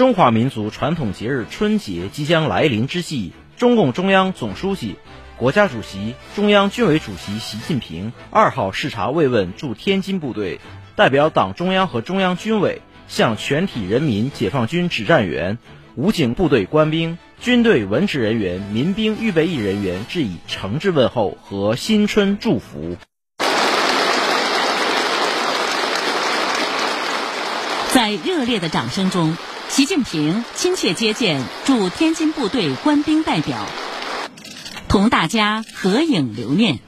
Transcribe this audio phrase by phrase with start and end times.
[0.00, 4.96] 中华民族传统节日春节即将来临之际，中共中央总书记、
[5.36, 10.58] 国家主席、中央军委主席习近平二号视察慰问驻天津部队，
[10.96, 15.58] 代表党中央和中央军委向全体人民解放军指战员、
[15.96, 22.96] 武警部队官兵、军队文职人员、民兵预备役人员致以诚挚问候和新春祝福。
[27.92, 29.36] 在热烈的掌声中。
[29.70, 33.68] 习近平亲切接见驻天津部队官兵代表，
[34.88, 36.80] 同大家合影留念。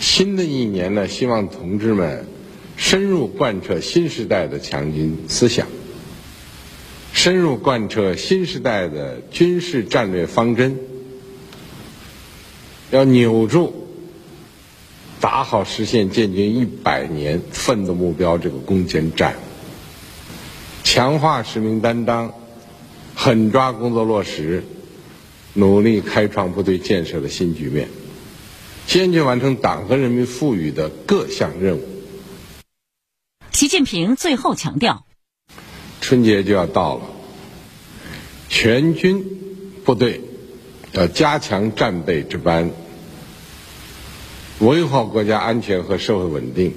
[0.00, 2.26] 新的一年呢，希望同志们
[2.76, 5.68] 深入贯彻新时代的强军思想，
[7.12, 10.76] 深入贯彻新时代的军事战略方针。
[12.94, 13.88] 要扭住
[15.20, 19.34] 打好实现建军一百年奋斗目标这个攻坚战，
[20.84, 22.32] 强化使命担当，
[23.16, 24.62] 狠抓工作落实，
[25.54, 27.88] 努力开创部队建设的新局面，
[28.86, 31.82] 坚决完成党和人民赋予的各项任务。
[33.50, 35.04] 习近平最后强调：
[36.00, 37.02] 春节就要到了，
[38.48, 39.24] 全军
[39.84, 40.20] 部队
[40.92, 42.70] 要加强战备值班。
[44.60, 46.72] 维护好国家安全和社会稳定，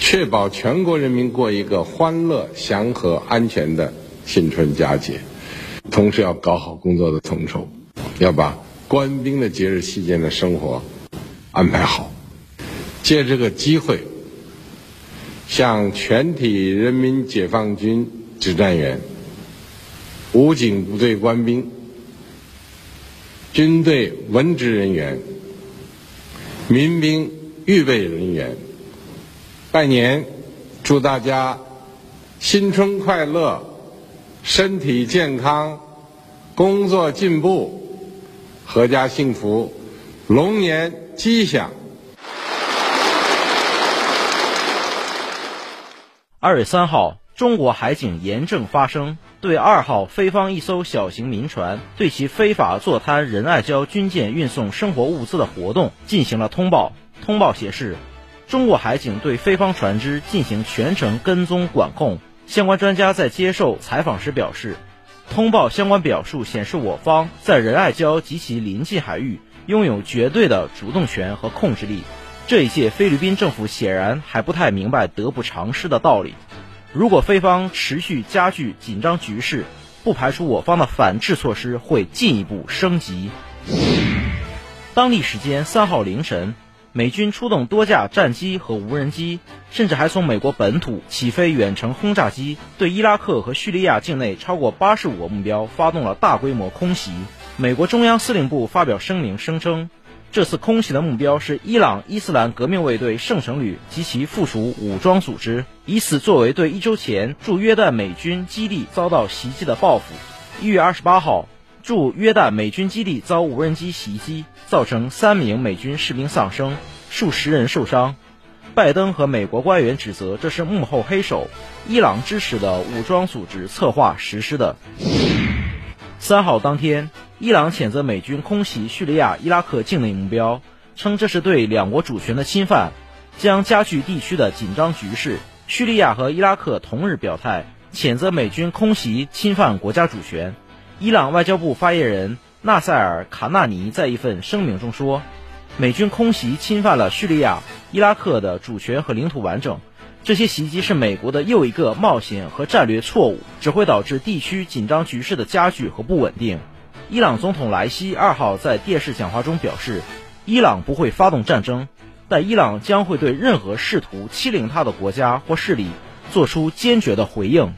[0.00, 3.92] 确保全国人民过一个欢乐、祥和、安全的
[4.24, 5.20] 新春佳节。
[5.90, 7.68] 同时要搞好工作的统筹，
[8.18, 8.58] 要把
[8.88, 10.82] 官兵的节日期间的生活
[11.52, 12.10] 安排好。
[13.02, 14.00] 借这个机会，
[15.46, 19.00] 向全体人民解放军指战员、
[20.32, 21.70] 武警部队官兵、
[23.52, 25.18] 军队文职人员。
[26.70, 27.32] 民兵
[27.64, 28.54] 预备人员
[29.72, 30.26] 拜年，
[30.84, 31.58] 祝大家
[32.40, 33.62] 新春快乐，
[34.42, 35.80] 身体健康，
[36.54, 37.98] 工作进步，
[38.68, 39.72] 阖家幸福，
[40.26, 41.70] 龙年吉祥。
[46.38, 56.92] 二月三号，中国海警严正发声，对二号菲方一艘小型民船对其非法坐滩仁爱礁军舰运送生活物资的活动进行了通报。
[57.24, 57.96] 通报显示，
[58.48, 62.18] 中国海警对菲方船只进行全程跟踪管控。
[62.46, 64.76] 相关专家在接受采访时表示，
[65.30, 72.02] 通报相关表述显示我方在仁爱礁及其邻近海域拥有绝对的主动权和控制力。
[72.48, 76.34] 这一届菲律宾政府显然还不太明白得不偿失的道理。
[76.92, 79.64] 如果菲方持续加剧紧张局势，
[80.04, 83.30] 不排除我方的反制措施会进一步升级。
[84.94, 86.54] 当地时间三号凌晨，
[86.92, 89.38] 美军出动多架战机和无人机，
[89.70, 97.12] 甚至还从美国本土起飞远程轰炸机，对伊拉克和叙利亚境内超过八十五个目标发动了大规模空袭。
[97.58, 99.90] 美国中央司令部发表声明声称。
[100.30, 110.14] 这次空袭的目标是伊朗伊斯兰革命卫队圣城旅及其附属武装组织，以此作为对一周前驻约旦美军基地遭到袭击的报复。
[110.60, 111.48] 一月二十八号，
[111.82, 116.76] 驻约旦美军基地遭无人机袭击，造成三名美军士兵丧生，
[117.10, 118.14] 数十人受伤。
[118.74, 121.48] 拜登和美国官员指责这是幕后黑手
[121.88, 124.76] 伊朗支持的武装组织策划实施的。
[126.18, 127.08] 三号当天。
[127.40, 130.60] 伊朗谴责美军空袭叙利亚、伊拉克境内目标，
[130.96, 132.90] 称这是对两国主权的侵犯，
[133.38, 135.38] 将加剧地区的紧张局势。
[135.68, 140.56] 叙利亚和伊拉克同日表态，谴责美军空袭侵犯国家主权。
[140.98, 145.22] 伊朗外交部发言人纳赛尔·卡纳尼在一份声明中说，
[145.76, 147.60] 美军空袭侵犯了叙利亚、
[147.92, 149.78] 伊拉克的主权和领土完整，
[150.24, 156.58] 这些袭击是美国的又一个冒险和战略错误，只会导致地区紧张局势的加剧和不稳定。
[157.10, 160.02] 伊朗总统莱西二号在电视讲话中表示，
[160.44, 161.88] 伊朗不会发动战争，
[162.28, 165.88] 但伊朗将会对任何试图欺凌他的国家或势力
[166.30, 167.72] 做出坚决的回应。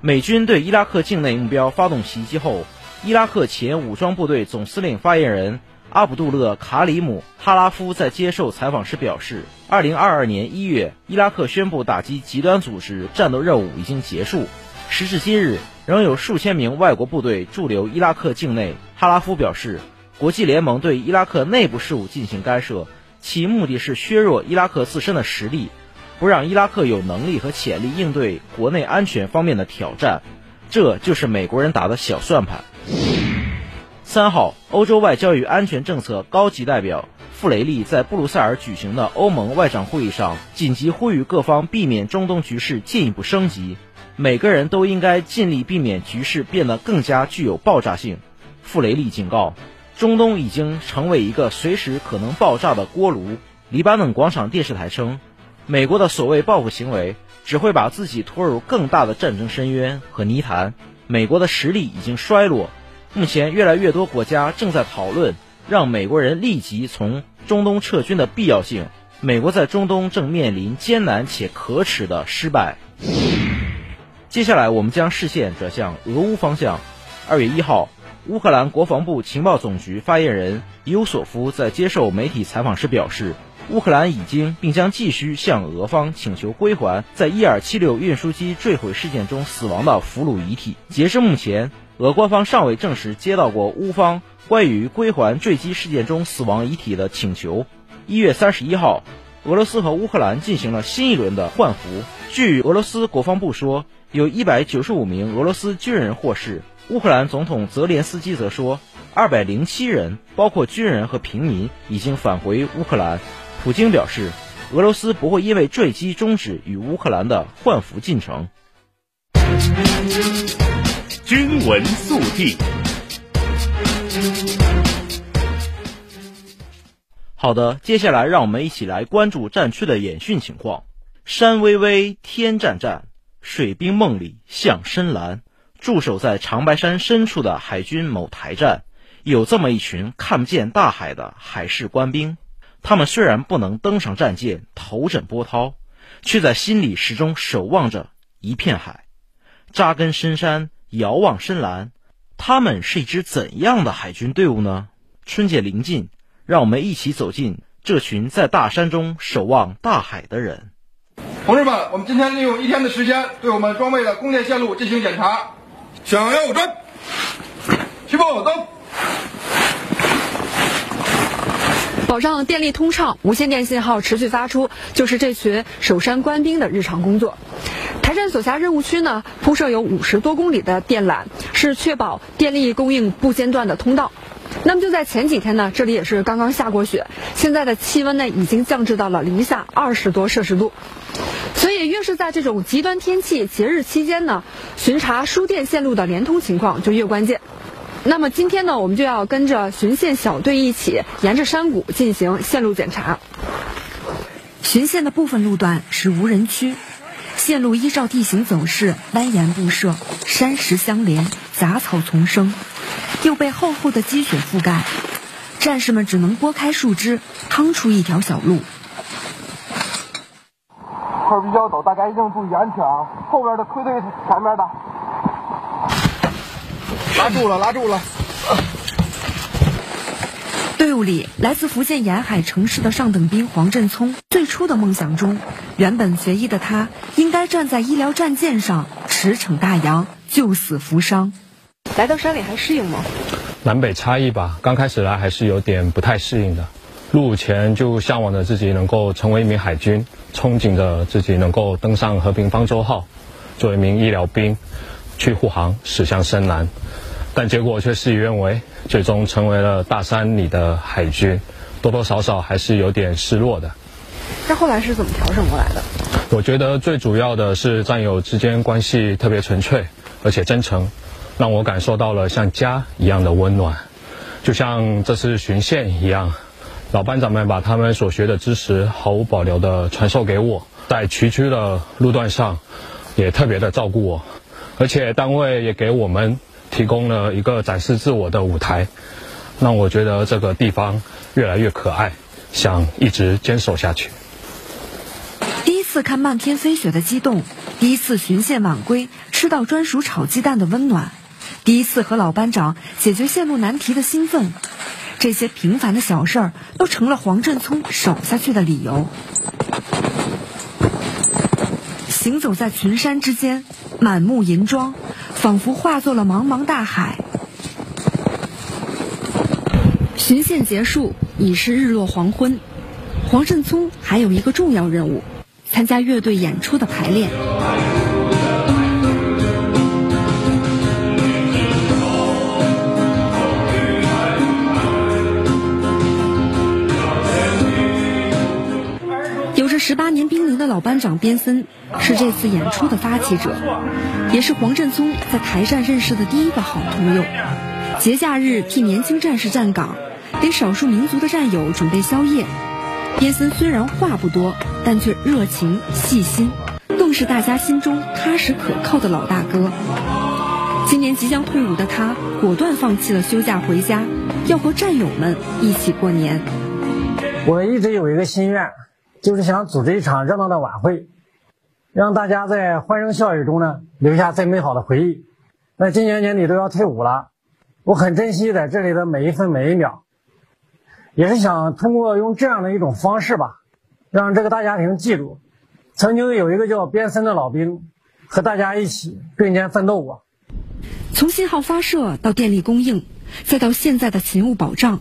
[0.00, 2.64] 美军对伊拉克境内目标发动袭击后，
[3.04, 5.60] 伊拉克前武装部队总司令发言人
[5.90, 14.46] 阿卜杜勒·卡里姆·哈拉夫在接受采访时表示，2022年1月，伊拉克宣布打击极端组织战斗任务已经结束。
[14.88, 18.74] 时至今日，仍有数千名外国部队驻留伊拉克境内。
[18.96, 19.80] 哈拉夫表示，
[20.18, 22.86] 国际联盟对伊拉克内部事务进行干涉，
[23.20, 25.68] 其目的是削弱伊拉克自身的实力，
[26.20, 30.22] 不让伊拉克有能力和潜力应对国内安全方面的挑战。
[30.70, 32.64] 这就是美国人打的小算盘。
[34.04, 43.76] 三号，欧洲外交与安全政策高级代表傅雷利在布鲁塞尔举行的欧盟外长会议上，紧急呼吁各方避免中东局势进一步升级。
[44.16, 48.18] 每个人都应该尽力避免局势变得更加具有爆炸性。
[48.62, 49.54] 傅雷利警告，
[49.96, 53.38] 中东已经成为一个随时可能爆炸的锅炉。
[53.70, 55.18] 黎巴嫩广场电视台称，
[55.66, 60.74] 美国的所谓报复行为只会把自己拖入更大的战争深渊和泥潭。
[61.08, 62.70] 美国的实力已经衰落。
[63.14, 65.34] 目前，越来越多国家正在讨论
[65.68, 68.86] 让美国人立即从中东撤军的必要性。
[69.20, 72.76] 美国在中东正面临艰难且可耻的失败。
[74.34, 76.80] 接下来，我们将视线转向俄乌方向。
[77.28, 77.88] 二月一号，
[78.26, 83.36] 乌克兰国防部情报总局发言人尤索夫在接受媒体采访时表示，
[83.70, 90.74] 乌克兰已经并将继续向俄方请求归还在伊尔七六运输机坠毁事件中死亡的俘虏遗体。
[90.88, 97.66] 截至目前，俄官方尚未证实接到过乌方关于归还坠机事件中死亡遗体的请求。
[98.08, 99.04] 一月三十一号，
[99.44, 102.02] 俄罗斯和乌克兰进行了新一轮的换俘。
[102.32, 106.62] 据俄罗斯国防部说，有一百九十五名俄罗斯军人获释。
[106.88, 108.80] 乌克兰总统泽连斯基则说，
[109.12, 113.20] 二百零七人，包括军人和平民，已经返回乌克兰。
[113.62, 114.30] 普京表示，
[114.72, 118.48] 俄罗斯不会因为坠机终止与乌克兰的换俘进程。
[121.24, 122.56] 军闻速递。
[127.44, 130.84] 好的，接下来让我们一起来关注战区的演训情况。
[131.26, 133.08] 山巍巍，天湛湛，
[133.42, 135.42] 水兵梦里向深蓝。
[135.78, 138.84] 驻守在长白山深处的海军某台站，
[139.24, 142.38] 有这么一群看不见大海的海事官兵。
[142.80, 145.74] 他们虽然不能登上战舰，头枕波涛，
[146.22, 148.08] 却在心里始终守望着
[148.40, 149.04] 一片海，
[149.70, 150.70] 扎根深山。
[150.88, 151.92] 遥望深蓝，
[152.38, 154.88] 他们是一支怎样的海军队伍呢？
[155.26, 156.08] 春节临近，
[156.46, 160.70] 让我们一起走进这群在大山中守望大海的人。
[161.46, 165.52] 同志们，我们今天利用一天的时间，对我们装备的供电线路进行检查。
[166.04, 166.68] 向右转，
[168.06, 168.50] 起步走。
[172.06, 177.38] 保障电力通畅，无线电信号持续发出，就是这群守山官兵的日常工作。
[178.02, 181.24] 台站所辖任务区呢，铺设有五十多公里的电缆，
[181.54, 184.12] 是确保电力供应不间断的通道。
[184.64, 190.72] 那么就在前几天呢，这里也是刚刚下过雪，现在的气温呢已经降至到了零下二十多摄氏度。
[191.54, 194.42] 所以越是在这种极端天气、节日期间呢，
[194.76, 197.40] 巡查输电线路的连通情况就越关键。
[198.04, 203.18] 那么今天呢，我们就要跟着巡线小队一起，沿着山谷进行线路检查。
[204.62, 206.74] 巡线的部分路段是无人区。
[207.36, 212.54] 线路依照地形走势蜿蜒布设，山石相连，杂草丛生，
[213.24, 214.82] 又被厚厚的积雪覆盖，
[215.58, 218.60] 战士们只能拨开树枝，趟出一条小路。
[221.26, 223.08] 坡比较陡，大家一定注意安全啊！
[223.30, 223.92] 后边的推推
[224.28, 224.64] 前面的，
[227.16, 227.98] 拉住了，拉住了。
[230.76, 235.38] 队伍里，来自福建沿海城市的上等兵黄振聪，最初的梦想中，
[235.78, 241.32] 原本学医的他，应该站在医疗战舰上驰骋大洋，救死扶伤。
[241.96, 243.04] 来到山里还适应吗？
[243.62, 246.66] 南北差异吧，刚开始来还是有点不太适应的。
[247.12, 253.06] 入伍前就向往着自己能够成为一名海军，憧憬着自己能够登上和平方舟号，
[253.58, 254.56] 做一名医疗兵，
[255.18, 256.68] 去护航驶向深蓝。
[257.32, 261.40] 但结果却事与愿违，最终成为了大山里的海军，
[261.80, 263.70] 多多少少还是有点失落的。
[264.48, 265.82] 那后来是怎么调整过来的？
[266.30, 269.86] 我觉得最主要的是战友之间关系特别纯粹，
[270.24, 270.88] 而且真诚，
[271.38, 273.76] 让我感受到了像家一样的温暖。
[274.42, 276.32] 就像这次巡线一样，
[276.92, 282.58] 老班长们把他们所学的知识毫无保留地传授给我，在崎岖的路段上
[283.16, 284.22] 也特别的照顾我，
[284.78, 286.38] 而且单位也给我们。
[286.70, 288.88] 提供了一个展示自我的舞台，
[289.60, 291.02] 让我觉得这个地方
[291.34, 292.14] 越来越可爱，
[292.52, 294.10] 想一直坚守下去。
[295.64, 297.42] 第一次看漫天飞雪的激动，
[297.78, 301.12] 第一次巡线晚归吃到专属炒鸡蛋的温暖，
[301.64, 304.52] 第一次和老班长解决线路难题的兴奋，
[305.18, 309.08] 这些平凡的小事儿都成了黄振聪守下去的理由。
[312.08, 313.64] 行走在群山之间，
[314.00, 314.94] 满目银装，
[315.34, 317.18] 仿佛化作了茫茫大海。
[320.16, 322.58] 巡线结束，已是日落黄昏。
[323.30, 325.22] 黄振聪还有一个重要任务，
[325.70, 327.30] 参加乐队演出的排练。
[339.86, 341.66] 十八年兵龄的老班长边森
[342.00, 343.54] 是这次演出的发起者，
[344.32, 347.22] 也是黄振聪在台站认识的第一个好朋友。
[347.98, 349.94] 节假日替年轻战士站岗，
[350.40, 352.46] 给少数民族的战友准备宵夜。
[353.18, 354.54] 边森虽然话不多，
[354.86, 356.50] 但却热情细心，
[356.98, 359.70] 更是大家心中踏实可靠的老大哥。
[360.86, 364.00] 今年即将退伍的他，果断放弃了休假回家，
[364.46, 366.40] 要和战友们一起过年。
[367.46, 368.70] 我一直有一个心愿，
[369.24, 371.08] 就是想组织一场热闹的晚会，
[371.94, 375.24] 让大家在欢声笑语中呢留下最美好的回忆。
[375.78, 377.28] 那今年年底都要退伍了，
[377.84, 380.04] 我很珍惜在这里的每一分每一秒。
[381.14, 383.62] 也是想通过用这样的一种方式吧，
[384.10, 385.38] 让这个大家庭记住，
[385.94, 387.88] 曾经有一个叫边森的老兵，
[388.26, 390.26] 和大家一起并肩奋斗过。
[391.14, 393.06] 从信号发射到电力供应，
[393.44, 395.00] 再到现在的勤务保障，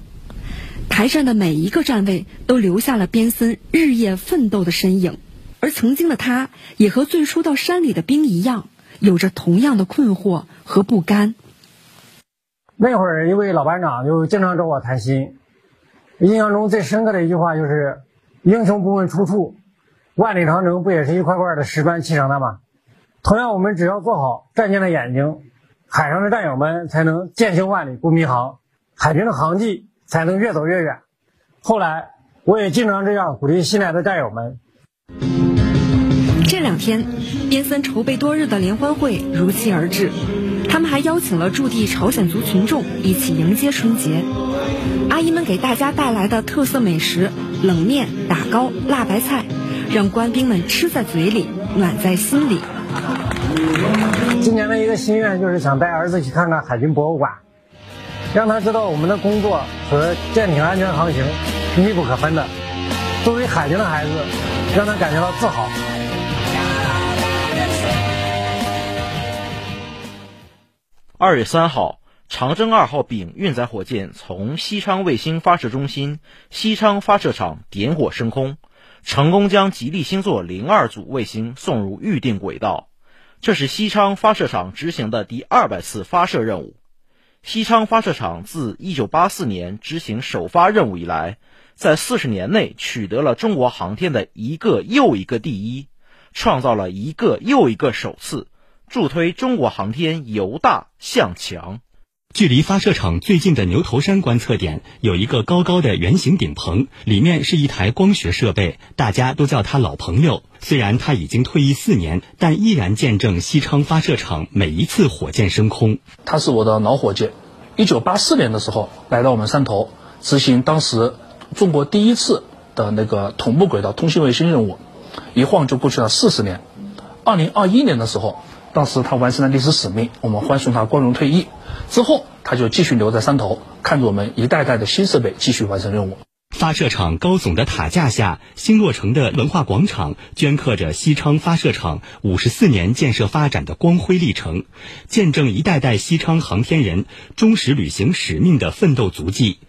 [0.90, 5.18] 台上的每一个站位都留下了边森日夜奋斗的身影。
[5.60, 8.68] 而曾经的他，也和最初到山里的兵一样，
[9.00, 11.36] 有着同样的困惑和不甘。
[12.76, 15.38] 那会儿，一位老班长就经常找我谈心。
[16.20, 18.02] 印象中最深刻的一句话就是
[18.44, 19.56] ：“英雄不问出处，
[20.16, 22.60] 万里长征不也是一块块的石砖砌成的吗？”
[23.24, 25.38] 同样，我们只要做好战舰的眼睛，
[25.88, 28.60] 海上的战友们才能舰行万里不迷航，
[28.96, 31.00] 海军的航迹才能越走越远。
[31.60, 32.10] 后来，
[32.44, 34.60] 我也经常这样鼓励新来的战友们。
[36.48, 37.04] 这两天，
[37.50, 40.12] 边森筹备多日的联欢会如期而至，
[40.70, 44.24] 他们还邀请了驻地朝鲜族群众一起迎接春节。
[45.10, 47.32] 阿姨们给大家带来的特色美食
[47.64, 49.46] 冷面、打糕、辣白菜，
[49.92, 52.60] 让官兵们吃在嘴里，暖在心里。
[54.42, 57.32] 今年的一个心愿就是想带儿子去看看海军博物馆，
[58.36, 61.24] 让他知道我们的工作和舰艇安全航行
[61.76, 62.48] 是密不可分的。
[63.24, 64.12] 作为海军的孩子，
[64.76, 65.70] 让他感觉到自豪。
[71.18, 72.00] 二月三号。
[72.30, 78.58] 长征二号丙运载火箭从西昌卫星发射中心西昌发射场点火升空，
[79.04, 82.88] 成功将吉利星座零二组卫星送入预定轨道。
[83.40, 86.76] 这是西昌发射场执行的第二百次发射任务。
[87.44, 91.38] 西昌发射场自1984年执行首发任务以来，
[91.76, 95.90] 在40年内取得了中国航天的一个又一个第一，
[96.32, 98.48] 创造了一个又一个首次，
[98.88, 101.82] 助推中国航天由大向强。
[102.34, 110.42] 距离发射场最近的牛头山观测点有一个高高的圆形顶棚，里面是一台光学设备，大家都叫它老朋友。
[110.60, 116.00] 虽然他已经退役四年，但依然见证西昌发射场每一次火箭升空。
[116.26, 117.30] 它是我的老伙计，
[117.76, 121.14] 一九八四年的时候来到我们山头，执行当时
[121.54, 122.42] 中国第一次
[122.74, 124.80] 的那个同步轨道通信卫星任务，
[125.36, 126.62] 一晃就过去了四十年。
[127.24, 128.38] 二零二一年的时候，
[128.74, 131.46] 当时他完成了历史使命，我们欢送他光荣退役。
[131.94, 136.18] 之后，他就继续留在山头，看着我们一代代的新设备继续完成任务。
[136.54, 144.64] 发射场高耸的塔架下，新落成的文化广场镌刻着西昌发射场五十四年建设发展的光辉历程，
[145.08, 147.06] 见证一代代西昌航天人
[147.36, 149.60] 忠实履行使命的奋斗足迹。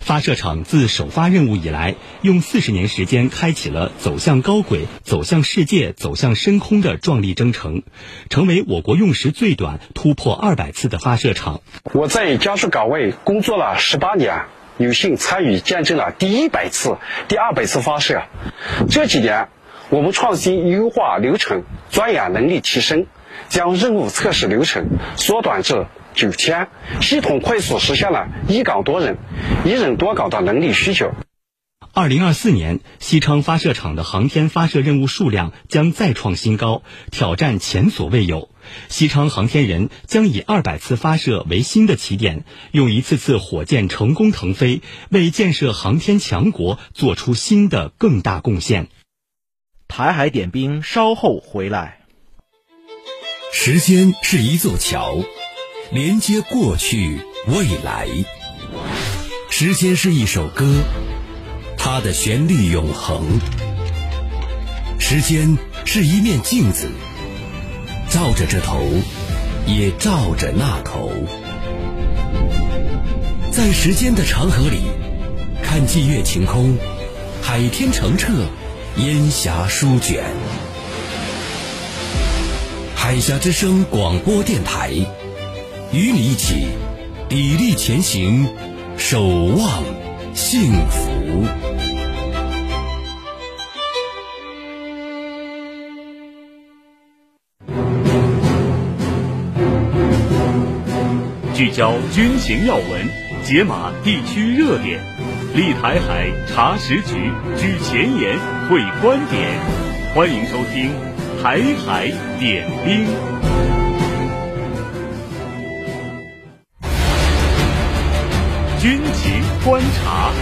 [0.00, 7.82] 发射场自首发任务以来，用四十年时间开启了走向高轨、走向世界、走向深空的壮丽征程，
[8.30, 11.60] 成为我国用时最短、突破二百次的发射场。
[11.92, 14.46] 我在家属岗位工作了十八年，
[14.80, 16.96] 有幸参与见证了第一百次、
[17.28, 18.22] 第二百次发射。
[18.88, 19.48] 这几年，
[19.90, 23.04] 我们创新优化流程，钻研能力提升，
[23.50, 25.86] 将任务测试流程缩短至。
[26.12, 26.68] 九天，
[27.00, 29.16] 系统快速实现了一岗多人、
[29.64, 31.12] 一人多岗的能力需求。
[31.92, 36.82] 二零二四年，西昌发射场的航天发射任务数量将再创新高，
[37.12, 38.49] 挑战前所未有。
[38.88, 48.88] 西昌航天人将以二百次发射为新的起点，用一次次火箭成功腾飞，为建设航天强国做出新的更大贡献。
[49.88, 51.98] 台海点兵稍后回来。
[53.52, 55.24] 时间是一座桥，
[55.90, 58.08] 连接过去未来。
[59.50, 60.82] 时间是一首歌，
[61.76, 63.40] 它的旋律永恒。
[65.00, 66.88] 时间是一面镜子，
[68.10, 68.82] 照着这头，
[69.66, 71.12] 也照着那头。
[73.52, 74.80] 在时间的长河里，
[75.62, 76.76] 看霁月晴空，
[77.40, 78.32] 海天澄澈，
[78.96, 80.24] 烟霞舒卷。
[82.96, 84.90] 海峡之声广播电台，
[85.92, 86.66] 与你一起
[87.28, 88.48] 砥砺前行，
[88.96, 89.84] 守望
[90.34, 91.69] 幸福。
[101.60, 103.06] 聚焦军情要闻，
[103.44, 104.98] 解码地区热点，
[105.54, 109.60] 立台海查实局，举前沿会观点，
[110.14, 110.90] 欢迎收听。
[111.42, 113.04] 台海点兵，
[118.80, 120.32] 军情观察。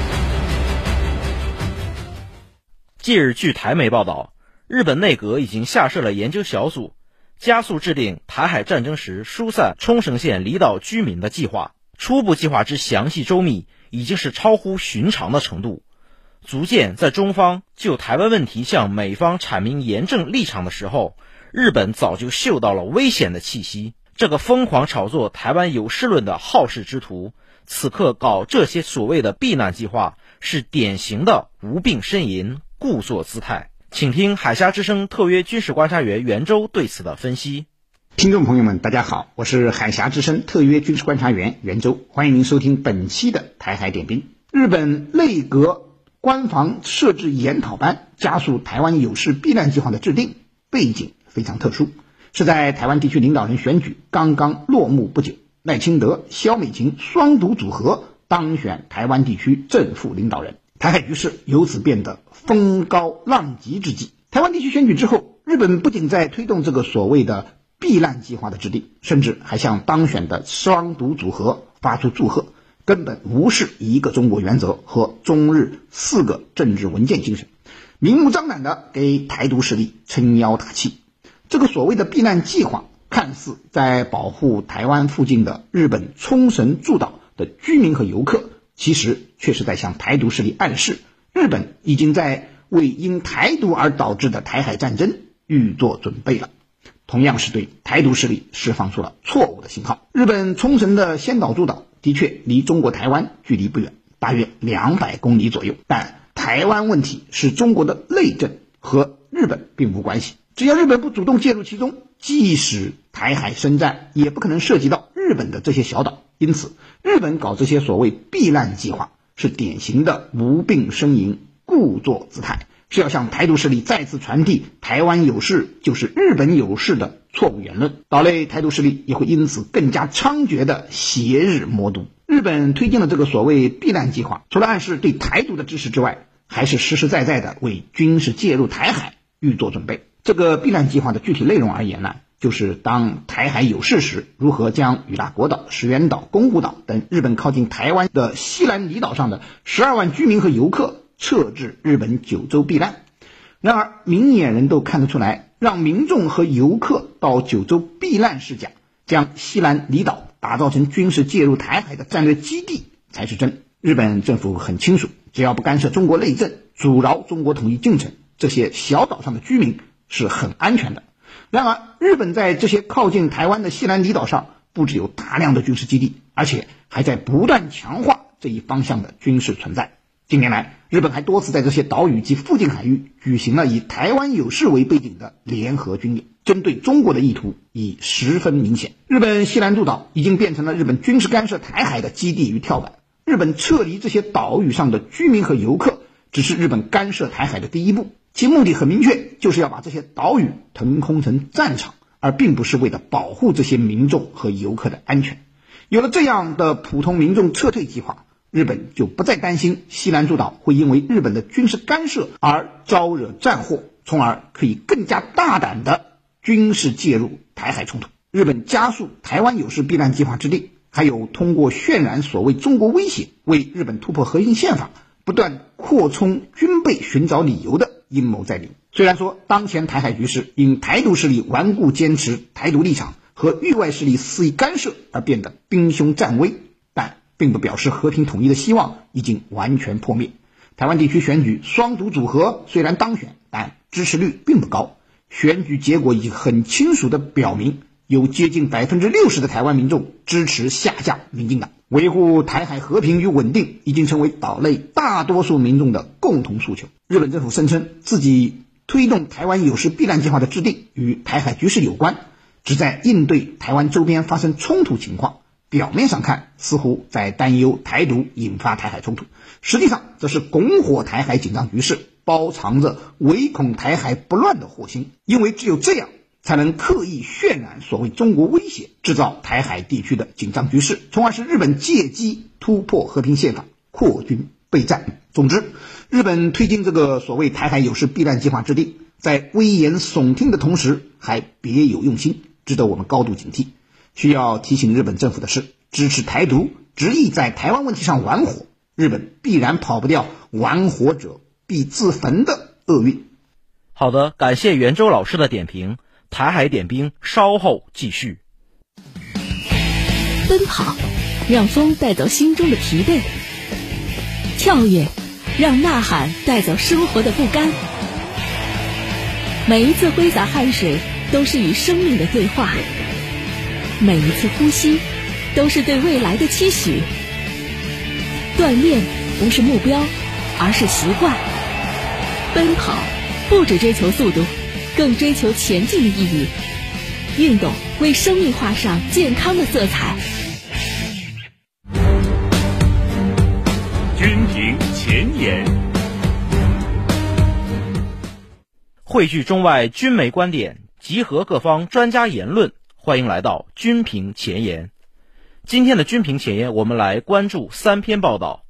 [3.03, 4.33] 近日，据台媒报道，
[4.69, 6.93] 日本内阁已经下设了研究小组，
[7.39, 11.73] 加速制定台海战争时疏散冲绳县离岛居民的计划。
[11.97, 15.83] 初步计划之详细周密，已经是超乎寻常的程度。
[16.43, 21.17] 足见在中方就台湾问题向美方阐明严正立场的时候，
[21.53, 23.95] 日本早就嗅到了危险的气息。
[24.15, 27.33] 这个疯狂炒作台湾有事论的好事之徒，
[27.67, 33.71] 此刻搞这些所谓的避难计划，是典型的无病呻吟、故作姿态。
[33.99, 37.67] 请听海峡之声特约军事观察员袁周对此的分析。
[38.15, 44.29] 听众朋友们，大家好，我是海峡之声特约军事观察员袁周，欢迎您收听本期的台海点兵。
[44.53, 45.83] 日本内阁。
[46.21, 50.37] 官房设置研讨班，加速台湾有事避难计划的制定，
[50.71, 51.89] 背景非常特殊，
[52.33, 55.33] 是在台湾地区领导人选举刚刚落幕不久，
[55.65, 64.13] 赖清德、萧美琴双独组合当选台湾地区正副领导人，台海局势由此变得风高浪急之际。
[64.31, 67.47] 台湾地区选举之后，日本不仅在推动这个所谓的
[67.81, 72.47] 避难计划的制定，甚至还向当选的双独组合发出祝贺。
[72.85, 77.47] 根本无视一个中国原则和中日四个政治文件精神，
[77.99, 80.95] 明目张胆地给台独势力撑腰打气。
[81.51, 88.45] 这个所谓的避难计划，看似在保护台湾附近的日本冲绳诸岛的居民和游客，
[88.79, 91.01] 其实却是在向台独势力暗示，
[91.35, 96.49] 日本已经在为因台独而导致的台海战争预做准备了。
[97.07, 100.09] 同样是对台独势力释放出了错误的信号。
[100.13, 101.85] 日本冲绳的先岛诸岛。
[102.01, 105.75] 的确离中国台湾距离不远，大约两百公里左右。
[105.89, 110.35] 但台湾问题是中国的内政，和日本并无关系。
[110.55, 116.23] 只要日本不主动介入其中，即使台海生战，也不可能涉及到日本的这些小岛。
[116.39, 116.73] 因此，
[117.03, 122.67] 日本搞这些所谓避难计划，是典型的无病呻吟、故作姿态。
[122.91, 132.07] 是要向台独势力再次传递台湾有事就是日本有事的错误言论，岛内台独势力也会因此更加猖獗的挟日摸独。
[132.25, 140.07] 日本推进了这个所谓避难计划，除了暗示对台独的支持之外，还是实实在在的为军事介入台海预做准备。
[140.25, 151.03] 这个避难计划的具体内容而言呢，就是当台海有事时，如何将与那国岛、石垣岛、宫古岛等日本靠近台湾的西南离岛上的十二万居民和游客。
[151.21, 153.03] 撤至日本九州避难。
[153.61, 158.71] 然而，明眼人都看得出来，让民众和游客到九州避难是假，
[159.05, 163.63] 将西南离岛打造成军事介入台海的战略基地才是真。
[163.81, 171.03] 日本政府很清楚，只要不干涉中国内政，阻挠中国统一进程，这些小岛上的居民是很安全的。
[171.51, 179.93] 然而，日本在这些靠近台湾的西南离岛上不只有大量的军事基地，而且还在不断强化这一方向的军事存在。
[180.27, 188.93] 近年来，日本还多次在这些岛屿及附近海域举行了以台湾有事为背景的联合军演，针对中国的意图已十分明显。
[189.07, 192.93] 日本西南诸岛已经变成了日本军事干涉台海的基地与跳板。
[193.25, 196.01] 日本撤离这些岛屿上的居民和游客，
[196.33, 205.45] 只是日本干涉台海的第一步，其目的很明确，就是要把这些岛屿腾空成战场，而并不是为了保护这些民众和游客的安全。
[205.89, 208.25] 有了这样的普通民众撤退计划。
[208.51, 218.09] 日本就不再担心西南诸岛会因为日本的军事干涉而招惹战祸，从而可以更加大胆的军事介入台海冲突。
[218.31, 224.89] 日本加速台湾有事避难计划制定，还有通过渲染所谓中国威胁，为日本突破核心宪法、
[225.29, 228.71] 不断扩充军备寻找理由的阴谋在里。
[228.93, 236.55] 虽然说当前台海局势因台独势力顽固坚持台独立场和域外势力肆意干涉而变得兵凶战危，
[236.95, 240.31] 但并不表示和平统一的希望已经完全破灭。
[240.79, 244.97] 台湾地区选举双独组合虽然当选，但支持率并不高。
[245.29, 251.71] 选举结果已经很清楚地表明，有接近百分之六十的台湾民众支持下架民进党。
[251.89, 256.89] 维护台海和平与稳定已经成为岛内大多数民众的共同诉求。
[257.07, 262.17] 日本政府声称自己推动台湾有事避难计划的制定与台海局势有关，
[262.65, 265.41] 旨在应对台湾周边发生冲突情况。
[265.69, 269.27] 表面上看，似乎在担忧台独引发台海冲突，
[269.61, 275.11] 实际上则是拱火台海紧张局势，包藏着唯恐台海不乱的祸心。
[275.27, 276.09] 因为只有这样，
[276.43, 285.21] 才能刻意渲染所谓中国威胁，制造台海地区的紧张局势，从而使日本借机突破和平宪法，扩军备战。
[285.33, 285.65] 总之，
[286.09, 293.67] 日本推进这个所谓台海有事避难计划制定，在危言耸听的同时，还别有用心，值得我们高度警惕。
[294.15, 303.27] 需要提醒日本政府的是，支持台独、执意在台湾问题上玩火，日本必然跑不掉“玩火者必自焚”的厄运。
[303.93, 305.99] 好的，感谢袁周老师的点评。
[306.31, 308.39] 台海点兵稍后继续。
[310.49, 310.97] 奔跑，
[311.49, 313.21] 让风带走心中的疲惫；
[314.59, 315.07] 跳跃，
[315.59, 317.71] 让呐喊带走生活的不甘。
[319.67, 320.99] 每一次挥洒汗水，
[321.31, 322.71] 都是与生命的对话。
[324.01, 324.99] 每一次呼吸，
[325.55, 327.03] 都是对未来的期许。
[328.57, 329.03] 锻炼
[329.39, 330.03] 不是目标，
[330.59, 331.37] 而是习惯。
[332.55, 332.97] 奔跑
[333.51, 334.43] 不只追求速度，
[334.99, 336.49] 更追求前进的意义。
[337.39, 340.17] 运动为生命画上健康的色彩。
[344.19, 345.65] 军评前沿，
[349.05, 352.73] 汇聚中外军媒观点，集合各方专家言论。
[352.97, 354.91] 欢迎来到军评前沿。
[355.65, 358.65] 今天的军评前沿，我们来关注三篇报道。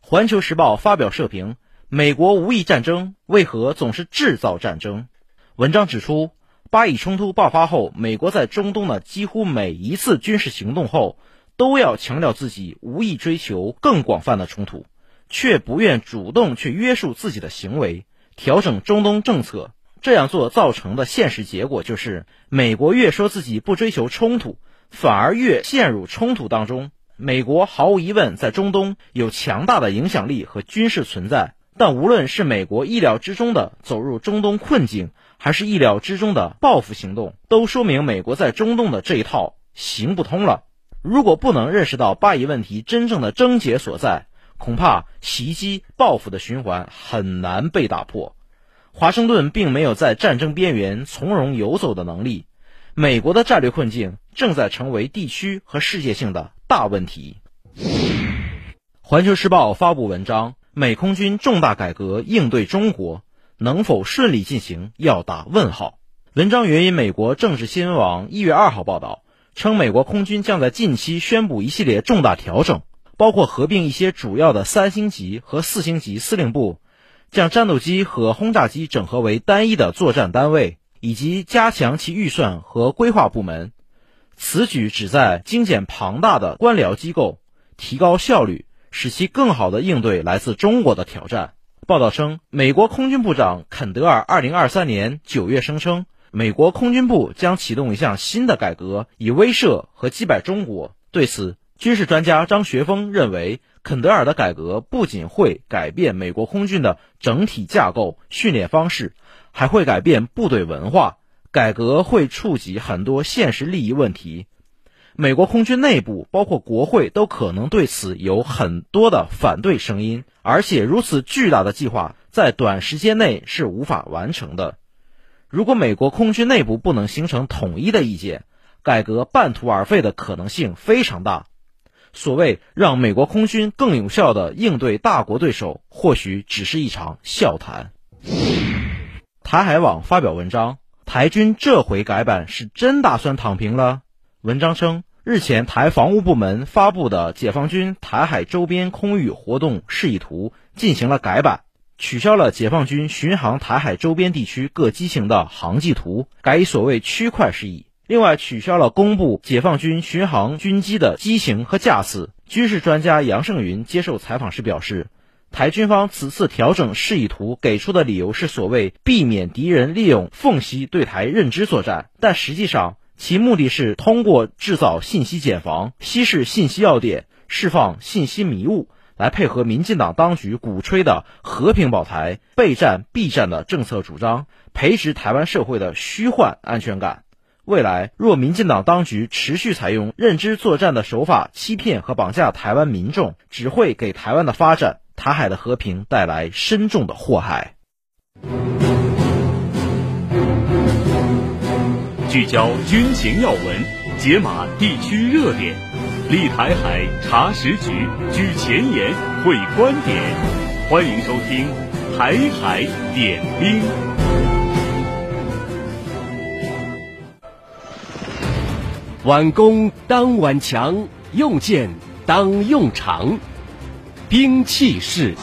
[0.00, 1.56] 环球时报发表社评：
[1.90, 5.08] 美国无意战争，为何总是制造战争？
[5.60, 6.30] 文章指出，
[6.70, 11.18] 巴以冲突爆发后，美国在中东的几乎每一次军事行动后，
[11.58, 14.86] 都要强调自己无意追求更广泛的冲突，
[15.28, 19.72] 却不愿主动去约束自己的行为，调整中东政策。
[20.00, 24.56] 这样做造成的现实结果就是，美国越说自己不追求冲突，
[24.88, 26.90] 反而越陷入冲突当中。
[27.18, 35.10] 美国毫无疑问在中东有强大的影响力和军事存在，但无论是美国意料之中的走入中东困境，
[35.42, 40.64] 还是意料之中的报复行动，都说明美国在中东的这一套行不通了。
[41.00, 44.26] 如果不能认识到巴以问题真正的症结所在，
[44.58, 48.36] 恐怕袭击报复的循环很难被打破。
[48.92, 52.44] 华盛顿并没有在战争边缘从容游走的能力，
[52.92, 57.38] 美国的战略困境正在成为地区和世界性的大问题。
[59.00, 63.22] 环球时报发布文章：美空军重大改革应对中国
[63.62, 65.98] 能否顺利进行，要打问号。
[66.32, 69.22] 文章援引美国政治新闻网一月二号报道，
[69.54, 72.80] 称美国空军将在近期宣布一系列重大调整，
[73.18, 76.80] 包括合并一些主要的三星级和四星级司令部。
[77.30, 83.72] 将战斗机和轰炸机整合为单一的作战单位，以及加强其预算和规划部门。
[84.38, 87.40] 此举旨在精简庞大的官僚机构，
[87.76, 91.52] 提高效率，使其更好地应对来自中国的挑战。
[91.90, 100.94] 报道称，美国空军部长肯德尔2023年9月声称，美国空军部将启动一项新的改革，以威慑和击败中国。
[101.10, 103.60] 对此，军事专家张学峰认为。
[103.82, 109.14] 肯德尔的改革不仅会改变美国空军的整体架构、训练方式，
[109.50, 111.16] 还会改变部队文化。
[111.50, 114.46] 改革会触及很多现实利益问题，
[115.20, 120.24] 美国空军内部包括国会都可能对此有很多的反对声音。
[120.40, 124.78] 而且，如此巨大的计划在短时间内是无法完成的。
[125.46, 128.44] 如果美国空军内部不能形成统一的意见，
[128.82, 131.44] 改革半途而废的可能性非常大。
[132.14, 137.90] 所谓让美国空军更有效地应对大国对手，或许只是一场笑谈。
[139.44, 144.00] 台海网发表文章，台军这回改版是真打算躺平了。
[144.42, 151.60] 文章称，日前台防务部门发布的解放军台海周边空域活动示意图进行了改版，
[151.98, 157.84] 取消了解放军巡航台海周边地区各机型的航迹图，改以所谓区块示意。
[158.06, 162.30] 另外，取消了公布解放军巡航军机的机型和架次。
[162.48, 165.08] 军事专家杨胜云接受采访时表示，
[165.52, 187.24] 台军方此次调整示意图给出的理由是所谓避免敌人利用缝隙对台认知作战，但实际上其目的是通过制造信息茧房、稀释信息要点、释放信息迷雾，来配合民进党当局鼓吹的和平保台、备战避战的政策主张，培植台湾社会的虚幻安全感。
[187.66, 197.74] 未来若民进党当局持续采用认知作战的手法欺骗和绑架台湾民众，只会给台湾的发展、台海的和平带来深重的祸害。
[202.30, 203.84] 聚焦军情要闻，
[204.16, 205.74] 解码地区热点，
[206.30, 209.12] 立台海查实局，举前沿
[209.42, 210.22] 会观点。
[210.88, 211.66] 欢迎收听
[212.16, 213.82] 《台海点兵》。
[219.24, 221.90] 挽弓当挽强，用箭
[222.26, 223.40] 当用长，
[224.28, 225.34] 兵器式。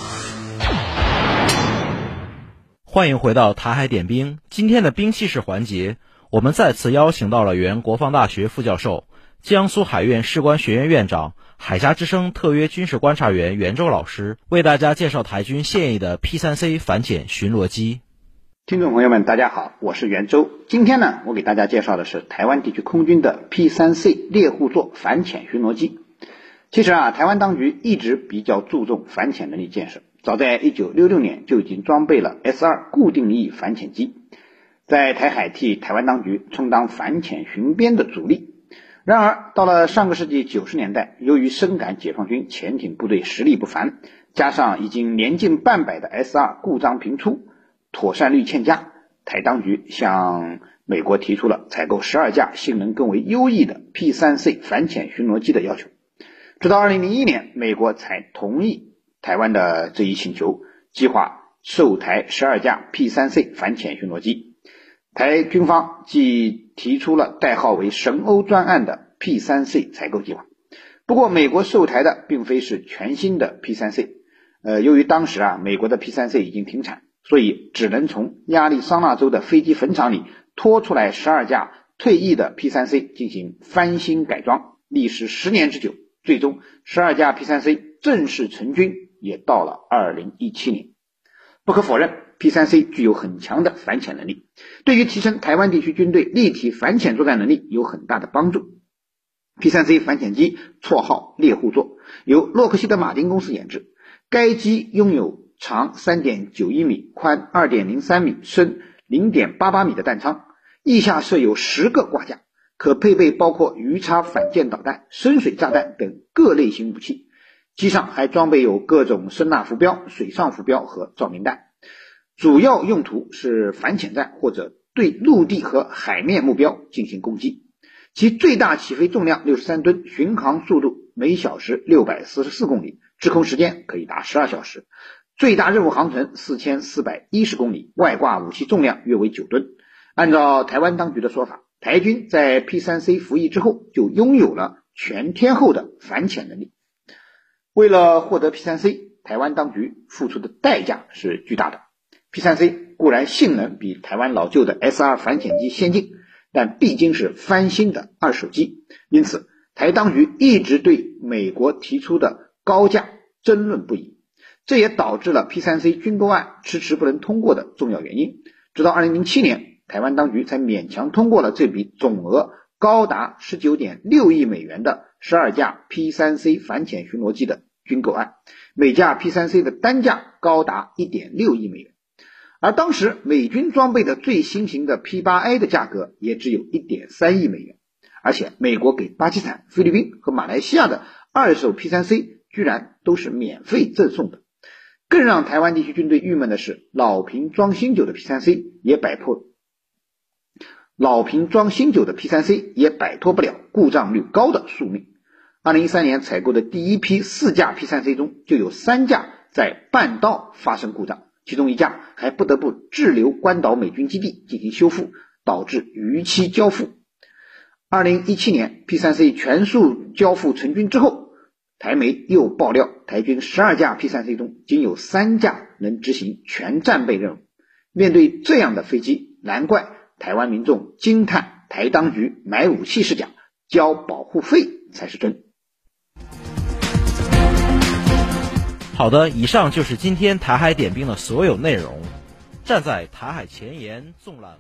[2.86, 4.40] 欢迎回到台海点兵。
[4.50, 5.98] 今天的兵器式环节，
[6.30, 9.06] 我们再次邀请到了原国防大学副教授、
[9.42, 18.02] 江苏海院士官学院院长、海峡之声特约军事观察员袁周老师，为大家介绍台军现役的 P3C 反潜巡逻机。
[18.66, 20.50] 听众朋友们，大家好，我是袁周。
[20.68, 26.00] 今天呢，我给大家介绍的是台湾地区空军的 P3C 猎户座反潜巡逻机。
[26.72, 34.14] 其实啊，台湾当局一直比较注重反潜能力建设，早在1966年就已经装备了 S2 固定翼反潜机，
[34.88, 38.56] 在台海替台湾当局充当反潜巡边的主力。
[39.04, 44.00] 然而，到了上个世纪九十年代，由于深感解放军潜艇部队实力不凡，
[44.34, 47.48] 加上已经年近半百的 S2 故障频出。
[47.92, 48.94] 妥善率欠佳，
[49.26, 55.90] 台当局向美国提出了采购十二架性能更为优异的 P3C 反潜巡逻机的要求。
[56.62, 60.62] 直到二零零一年，美国才同意台湾的这一请求，
[60.94, 64.47] 计划售台十二架 P3C 反潜巡逻机。
[65.18, 70.46] 台军方即提出了代号为“神欧专案”的 P3C 采购计划。
[71.08, 74.10] 不过，美国售台的并非是全新的 P3C，
[74.62, 77.02] 呃，由于当时啊，美国的 P3C 已经停产。
[77.24, 80.24] 所以只能从亚利桑那州的飞机坟场里
[80.56, 90.90] 拖出来十二架退役的 P3C 进行翻新改装，历时十年之久，最终十二架 P3C 正式成军也到了二零一七年。
[91.66, 94.48] 不可否认，P3C 具有很强的反潜能力，
[94.86, 98.80] 对于提升台湾地区军队立体反潜作战能力有很大的帮助。
[99.60, 103.88] P3C 反潜机绰号猎户座，由洛克希德马丁公司研制，
[104.30, 105.48] 该机拥有。
[105.60, 110.46] 长三点九一米，宽二点零三米，深零点八八米的弹舱，
[110.84, 112.42] 翼下设有十个挂架，
[112.78, 117.26] 可配备包括鱼叉反舰导弹、深水炸弹等各类型武器。
[117.76, 121.67] 机上还装备有各种声纳浮标、水上浮标和照明弹。
[122.38, 127.64] 主要用途是反潜战或者对陆地和海面目标进行攻击。
[128.14, 134.86] 其最大起飞重量六十三吨，巡航速度每小时六百四十四公里，滞空时间可以达十二小时。
[135.36, 139.70] 最大任务航程四千四百一十公里，外挂武器重量约为九吨。
[140.14, 146.72] 按照台湾当局的说法，台军在 P3C 服役之后就拥有了全天候的反潜能力。
[147.74, 151.82] 为了获得 P3C，台湾当局付出的代价是巨大的。
[152.32, 156.12] P3C 固然性能比台湾老旧的 S 二反潜机先进，
[156.52, 163.10] 但毕竟是翻新的二手机，因此台当局一直对美国提出的高价
[163.42, 164.18] 争论不已。
[164.66, 168.44] 这也导致了 P3C 军购案迟迟不能通过的重要原因。
[168.74, 178.34] 直到2007年，台湾当局才勉强通过了这笔总额高达19.6亿美元的十二架 P3C 反潜巡逻机的军购案，
[178.76, 181.94] 每架 P3C 的单价高达1.6亿美元。
[182.60, 187.78] 而当时美军装备的最新型的 P8A 的价格也只有1.3亿美元，
[188.24, 194.42] 而且美国给巴基斯坦、菲律宾和马来西亚的二手 P3C 居然都是免费赠送的。
[195.10, 199.46] 更让台湾地区军队郁闷的是，老瓶装新酒的 P3C 也摆脱，
[200.98, 205.08] 老瓶装新酒的 P3C 也摆脱不了故障率高的宿命。
[205.64, 215.12] 二零一三年采购的第一批四架 P3C 中，就有三架在半道发生故障，其中一架还不得不滞留关岛美军基地进行修复，
[215.44, 216.90] 导致逾期交付。
[217.90, 221.26] 二零一七年 P3C 全数交付成军之后。
[221.80, 227.38] 台媒又爆料，台军十二架 P3C 中仅有三架能执行全战备任务。
[227.92, 233.30] 面对这样的飞机，难怪台湾民众惊叹：台当局买武器是假，
[233.70, 235.44] 交保护费才是真。
[238.98, 242.02] 好的，以上就是今天台海点兵的所有内容。
[242.66, 244.58] 站在台海前沿，纵览。